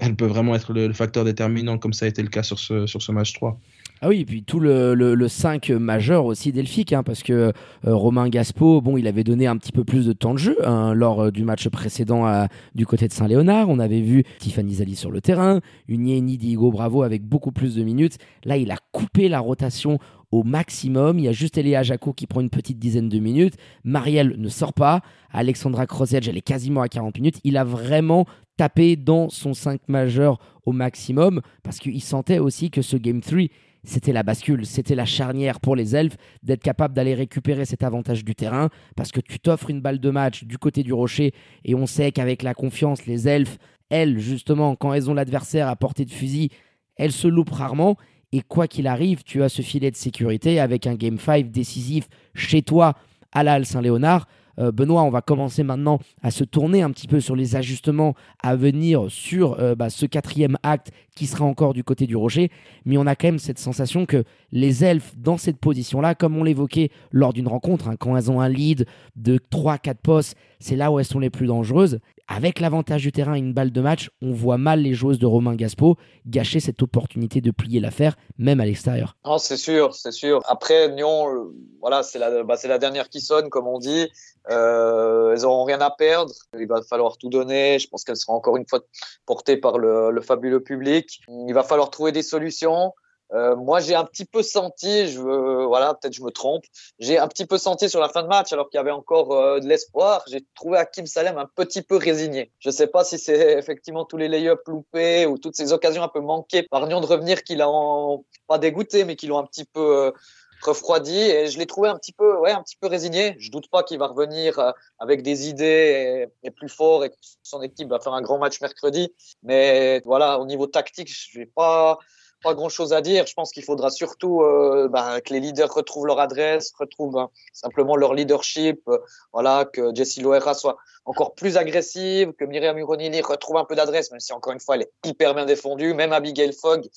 elle 0.01 0.17
peut 0.17 0.27
vraiment 0.27 0.55
être 0.55 0.73
le, 0.73 0.93
facteur 0.93 1.25
déterminant, 1.25 1.79
comme 1.79 1.93
ça 1.93 2.07
a 2.07 2.09
été 2.09 2.23
le 2.23 2.29
cas 2.29 2.43
sur 2.43 2.59
ce, 2.59 2.87
sur 2.87 3.03
ce 3.03 3.13
match 3.13 3.33
3. 3.33 3.59
Ah 4.05 4.09
oui, 4.09 4.21
et 4.21 4.25
puis 4.25 4.43
tout 4.43 4.59
le, 4.59 4.95
le, 4.95 5.29
5 5.29 5.71
majeur 5.71 6.25
aussi 6.25 6.51
delphique, 6.51 6.93
hein, 6.93 7.05
parce 7.05 7.23
que 7.23 7.33
euh, 7.33 7.53
Romain 7.85 8.29
Gaspo, 8.29 8.81
bon, 8.81 8.97
il 8.97 9.07
avait 9.07 9.23
donné 9.23 9.47
un 9.47 9.57
petit 9.57 9.71
peu 9.71 9.85
plus 9.85 10.07
de 10.07 10.13
temps 10.13 10.35
de 10.35 10.41
jeu 10.41 10.57
hein, 10.65 10.93
lors 10.93 11.31
du 11.31 11.45
match 11.45 11.69
précédent 11.69 12.49
du 12.75 12.85
côté 12.85 13.07
de 13.07 13.13
Saint-Léonard. 13.13 13.69
On 13.69 13.79
avait 13.79 14.01
vu 14.01 14.25
Tiffany 14.41 14.75
Zali 14.75 14.97
sur 14.97 15.13
le 15.13 15.21
terrain, 15.21 15.61
Unieni 15.87 16.37
Diego 16.37 16.73
Bravo 16.73 17.05
avec 17.05 17.23
beaucoup 17.23 17.53
plus 17.53 17.77
de 17.77 17.85
minutes. 17.85 18.19
Là, 18.45 18.57
il 18.57 18.73
a 18.73 18.77
coupé 18.91 19.29
la 19.29 19.39
rotation 19.39 20.01
au 20.33 20.43
maximum. 20.43 21.19
Il 21.19 21.27
y 21.27 21.29
a 21.29 21.33
juste 21.33 21.59
Eléa 21.59 21.83
Jaco 21.83 22.13
qui 22.13 22.27
prend 22.27 22.41
une 22.41 22.51
petite 22.51 22.79
dizaine 22.79 23.09
de 23.09 23.19
minutes. 23.19 23.55
Marielle 23.85 24.35
ne 24.39 24.49
sort 24.49 24.73
pas. 24.73 25.03
Alexandra 25.31 25.87
Crozedge, 25.87 26.29
elle 26.29 26.37
est 26.39 26.41
quasiment 26.41 26.81
à 26.81 26.89
40 26.89 27.17
minutes. 27.19 27.41
Il 27.45 27.57
a 27.57 27.65
vraiment 27.65 28.27
tapé 28.57 28.97
dans 28.97 29.29
son 29.29 29.55
5 29.55 29.89
majeur 29.89 30.39
au 30.67 30.73
maximum 30.73 31.41
parce 31.63 31.79
qu'il 31.79 32.03
sentait 32.03 32.39
aussi 32.39 32.71
que 32.71 32.83
ce 32.83 32.97
Game 32.97 33.21
3 33.21 33.43
c'était 33.85 34.13
la 34.13 34.23
bascule, 34.23 34.65
c'était 34.65 34.95
la 34.95 35.05
charnière 35.05 35.59
pour 35.59 35.75
les 35.75 35.97
elfes 35.97 36.17
d'être 36.45 36.63
capable 36.63 36.95
d'aller 36.95 37.15
récupérer 37.15 37.65
cet 37.65 37.83
avantage 37.83 38.25
du 38.25 38.37
terrain 38.37 38.69
parce 38.95 39.11
que 39.11 39.21
tu 39.21 39.41
t'offres 39.41 39.71
une 39.71 39.81
balle 39.81 39.99
de 39.99 40.11
match 40.11 40.45
du 40.45 40.57
côté 40.57 40.85
du 40.85 40.93
rocher 40.93 41.33
et 41.65 41.75
on 41.75 41.87
sait 41.87 42.13
qu'avec 42.13 42.45
la 42.45 42.55
confiance, 42.55 43.07
les 43.07 43.27
elfes, 43.27 43.59
elles, 43.91 44.21
justement, 44.21 44.77
quand 44.77 44.95
elles 44.95 45.11
ont 45.11 45.15
l'adversaire 45.15 45.69
à 45.69 45.75
portée 45.75 46.05
de 46.05 46.13
fusil, 46.13 46.51
elles 46.97 47.13
se 47.13 47.27
loupent 47.27 47.51
rarement 47.51 47.97
et 48.33 48.41
quoi 48.41 48.67
qu'il 48.67 48.87
arrive, 48.87 49.23
tu 49.25 49.43
as 49.43 49.49
ce 49.49 49.63
filet 49.63 49.91
de 49.91 49.97
sécurité 49.97 50.59
avec 50.59 50.87
un 50.87 50.95
Game 50.95 51.19
5 51.19 51.51
décisif 51.51 52.09
chez 52.35 52.63
toi 52.63 52.95
à 53.33 53.43
la 53.43 53.55
Halle 53.55 53.67
Saint-Léonard. 53.67 54.27
Euh, 54.59 54.71
Benoît, 54.71 55.03
on 55.03 55.11
va 55.11 55.23
commencer 55.23 55.63
maintenant 55.63 55.99
à 56.23 56.31
se 56.31 56.45
tourner 56.45 56.83
un 56.83 56.91
petit 56.91 57.09
peu 57.09 57.21
sur 57.21 57.37
les 57.37 57.57
ajustements 57.57 58.15
à 58.43 58.55
venir 58.57 59.07
sur 59.09 59.59
euh, 59.59 59.75
bah, 59.75 59.89
ce 59.91 60.07
quatrième 60.07 60.59
acte 60.63 60.91
qui 61.15 61.27
sera 61.27 61.45
encore 61.45 61.73
du 61.73 61.85
côté 61.85 62.07
du 62.07 62.17
rocher. 62.17 62.51
Mais 62.85 62.99
on 62.99 63.07
a 63.07 63.17
quand 63.17 63.29
même 63.29 63.39
cette 63.39 63.59
sensation 63.59 64.07
que 64.07 64.25
les 64.51 64.85
elfes, 64.85 65.15
dans 65.17 65.39
cette 65.39 65.59
position-là, 65.59 66.15
comme 66.15 66.37
on 66.37 66.45
l'évoquait 66.45 66.91
lors 67.11 67.33
d'une 67.33 67.49
rencontre, 67.49 67.89
hein, 67.89 67.97
quand 67.99 68.17
elles 68.17 68.31
ont 68.31 68.41
un 68.41 68.49
lead 68.49 68.87
de 69.17 69.39
3-4 69.39 69.95
postes, 70.03 70.37
c'est 70.59 70.77
là 70.77 70.91
où 70.91 70.99
elles 70.99 71.05
sont 71.05 71.19
les 71.19 71.31
plus 71.31 71.47
dangereuses. 71.47 71.99
Avec 72.29 72.61
l'avantage 72.61 73.03
du 73.03 73.13
terrain 73.13 73.35
et 73.35 73.39
une 73.39 73.53
balle 73.53 73.73
de 73.73 73.81
match, 73.81 74.11
on 74.23 74.33
voit 74.33 74.57
mal 74.57 74.81
les 74.81 74.95
joueuses 74.95 75.19
de 75.19 75.27
Romain 75.27 75.55
Gaspo 75.55 75.97
gâcher 76.27 76.61
cette 76.61 76.83
opportunité 76.83 77.41
de 77.41 77.51
plier 77.51 77.81
l'affaire, 77.81 78.17
même 78.39 78.61
à 78.61 78.65
l'extérieur. 78.65 79.17
Non, 79.25 79.39
c'est 79.39 79.57
sûr, 79.57 79.95
c'est 79.95 80.13
sûr. 80.13 80.41
Après, 80.47 80.89
Nyon, 80.93 81.29
euh, 81.29 81.55
voilà, 81.81 82.03
c'est 82.03 82.19
la, 82.19 82.45
bah, 82.45 82.57
dernière 82.79 83.09
qui 83.09 83.21
sonne, 83.21 83.51
comme 83.51 83.67
on 83.67 83.79
dit. 83.79 84.09
Euh, 84.51 85.33
elles 85.33 85.43
n'auront 85.43 85.65
rien 85.65 85.81
à 85.81 85.91
perdre. 85.91 86.33
Il 86.59 86.67
va 86.67 86.83
falloir 86.83 87.17
tout 87.19 87.29
donner. 87.29 87.79
Je 87.79 87.89
pense 87.89 88.05
qu'elles 88.05 88.17
seront 88.17 88.35
encore 88.35 88.57
une 88.57 88.67
fois 88.69 88.81
portées 89.27 89.57
par 89.57 89.79
le, 89.79 90.21
fabuleux 90.21 90.63
public. 90.63 91.21
Il 91.29 91.55
va 91.55 91.63
falloir 91.63 91.91
trouver 91.91 92.13
des 92.13 92.23
solutions. 92.23 92.93
Euh, 93.33 93.57
moi, 93.57 93.81
j'ai 93.81 93.95
un 93.95 94.05
petit 94.05 94.25
peu 94.25 94.43
senti, 94.43 95.09
je, 95.09 95.21
voilà, 95.21 95.95
peut-être 95.95 96.13
je 96.13 96.23
me 96.23 96.31
trompe, 96.31 96.65
j'ai 96.99 97.19
un 97.19 97.29
petit 97.29 97.47
peu 97.47 97.57
senti 97.57 97.89
sur 97.89 98.01
la 98.01 98.09
fin 98.09 98.23
de 98.23 98.29
match, 98.29 98.53
alors 98.53 98.69
qu'il 98.69 98.79
y 98.79 98.81
avait 98.81 98.91
encore 98.91 99.33
euh, 99.33 99.59
de 99.59 99.67
l'espoir, 99.67 100.23
j'ai 100.29 100.45
trouvé 100.55 100.79
Hakim 100.79 101.07
Salem 101.07 101.39
un 101.39 101.49
petit 101.55 101.83
peu 101.83 101.97
résigné. 101.97 102.53
Je 102.59 102.69
ne 102.69 102.73
sais 102.73 102.87
pas 102.87 103.05
si 103.05 103.19
c'est 103.19 103.53
effectivement 103.59 104.05
tous 104.05 104.19
les 104.19 104.29
lay-ups 104.29 104.63
loupés 104.67 105.27
ou 105.27 105.39
toutes 105.39 105.57
ces 105.57 105.73
occasions 105.73 106.03
un 106.03 106.09
peu 106.09 106.21
manquées 106.21 106.65
par 106.65 106.87
Nyon 106.87 107.01
de 107.01 107.07
revenir 107.07 107.43
qui 107.43 107.57
l'ont 107.57 108.25
pas 108.47 108.59
dégoûté, 108.59 109.05
mais 109.05 109.17
qui 109.17 109.27
l'ont 109.27 109.39
un 109.39 109.47
petit 109.47 109.65
peu 109.65 110.07
euh, 110.07 110.11
refroidi 110.63 111.19
et 111.19 111.49
je 111.49 111.59
l'ai 111.59 111.67
trouvé 111.67 111.89
un 111.89 111.97
petit 111.97 112.13
peu 112.13 112.37
ouais 112.37 112.53
un 112.53 112.63
petit 112.63 112.77
peu 112.77 112.87
résigné 112.87 113.35
je 113.39 113.51
doute 113.51 113.69
pas 113.69 113.83
qu'il 113.83 113.99
va 113.99 114.07
revenir 114.07 114.59
euh, 114.59 114.71
avec 114.99 115.23
des 115.23 115.49
idées 115.49 116.29
et, 116.43 116.51
plus 116.51 116.69
fort 116.69 117.05
et 117.05 117.11
que 117.11 117.17
son 117.43 117.63
équipe 117.63 117.89
va 117.89 117.99
faire 117.99 118.13
un 118.13 118.23
grand 118.23 118.39
match 118.39 118.61
mercredi 118.61 119.13
mais 119.43 120.01
voilà 120.05 120.39
au 120.39 120.47
niveau 120.47 120.67
tactique 120.67 121.09
je 121.09 121.41
vais 121.41 121.47
pas 121.47 121.99
pas 122.43 122.55
grand 122.55 122.69
chose 122.69 122.93
à 122.93 123.01
dire. 123.01 123.27
Je 123.27 123.35
pense 123.35 123.53
qu'il 123.53 123.65
faudra 123.65 123.91
surtout 123.91 124.43
euh, 124.43 124.89
bah, 124.89 125.21
que 125.21 125.33
les 125.33 125.41
leaders 125.41 125.73
retrouvent 125.73 126.07
leur 126.07 126.21
adresse, 126.21 126.73
retrouvent 126.79 127.17
hein, 127.17 127.31
simplement 127.53 127.97
leur 127.97 128.15
leadership. 128.15 128.81
Euh, 128.89 128.99
voilà, 129.33 129.65
que 129.65 129.95
Jessie 129.95 130.21
Loera 130.21 130.55
soit 130.55 130.77
encore 131.05 131.35
plus 131.35 131.57
agressive, 131.57 132.33
que 132.33 132.45
Myriam 132.45 132.77
Uronili 132.79 133.21
retrouve 133.23 133.57
un 133.57 133.65
peu 133.65 133.75
d'adresse, 133.75 134.11
même 134.11 134.21
si 134.21 134.33
encore 134.33 134.53
une 134.53 134.61
fois 134.61 134.77
elle 134.77 134.83
est 134.83 134.93
hyper 135.05 135.35
bien 135.35 135.47
défendue. 135.47 135.95
Même 135.95 136.13
Abigail 136.13 136.53
Fogg, 136.53 136.89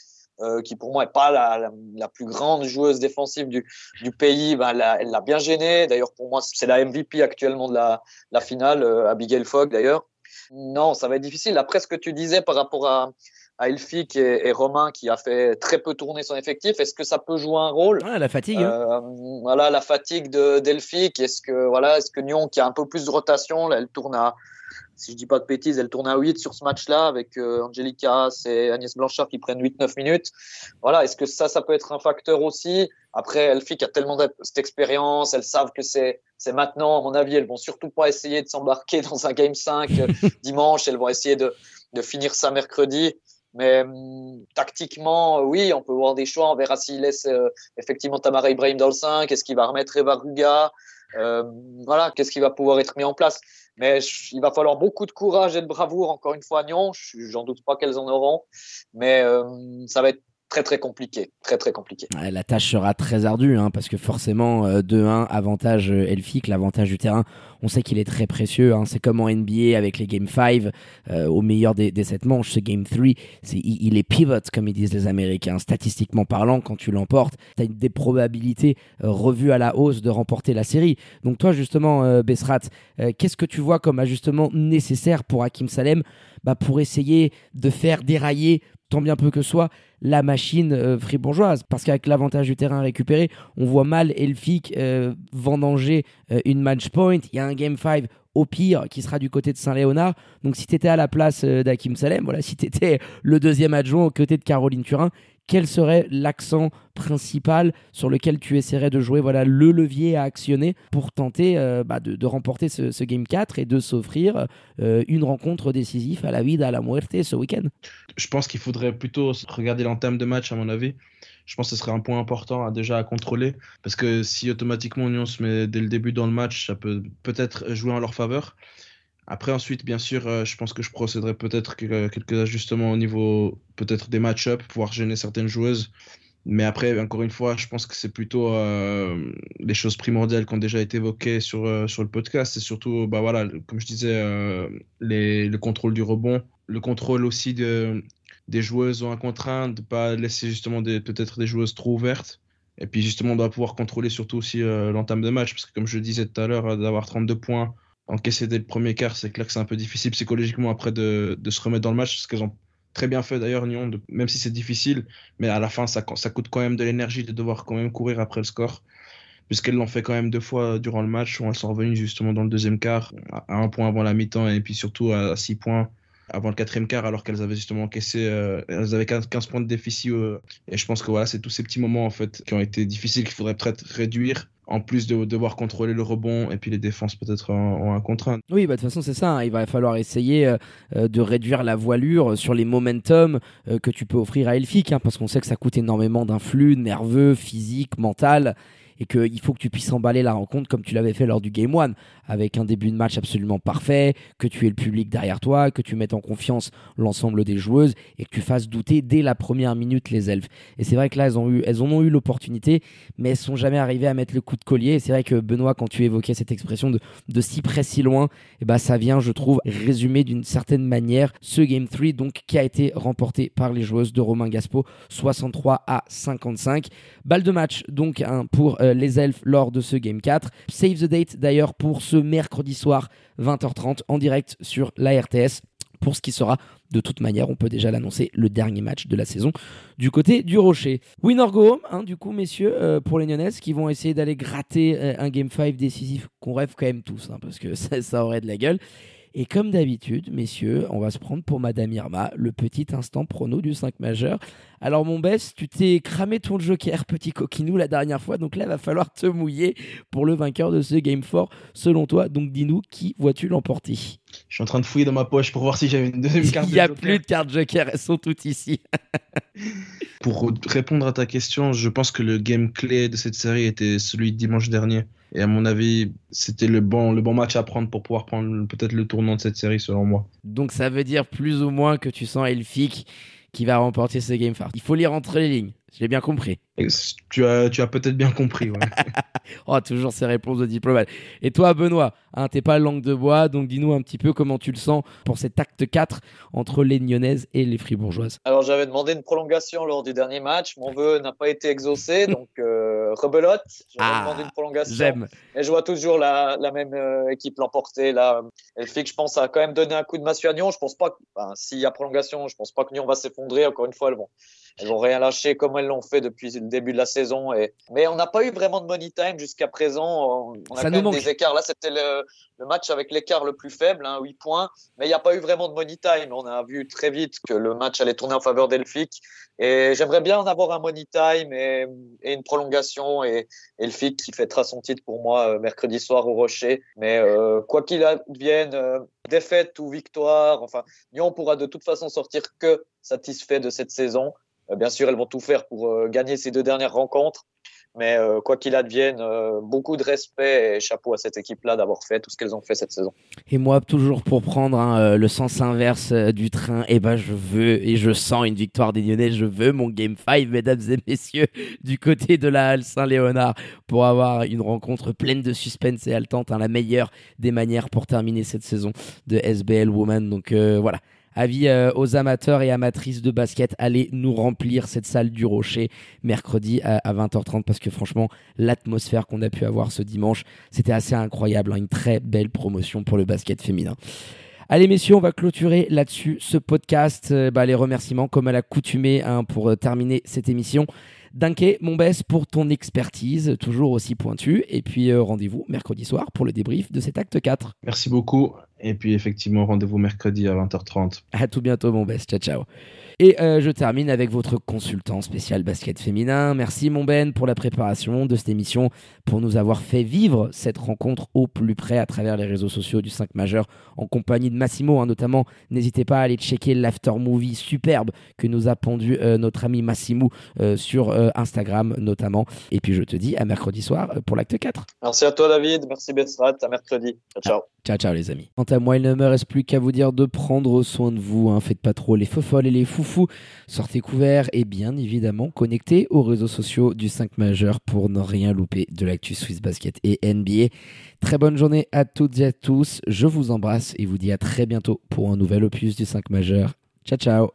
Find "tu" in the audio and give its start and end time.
11.96-12.14, 76.76-76.92, 77.58-77.64, 83.46-83.62, 100.68-100.88, 102.58-102.70, 108.40-108.58, 193.92-194.06, 199.60-199.70, 200.82-200.94, 204.48-204.66, 205.82-205.96, 208.30-208.42, 215.88-216.04, 255.54-255.68, 282.08-282.26, 287.30-287.46, 287.70-287.82, 294.58-294.72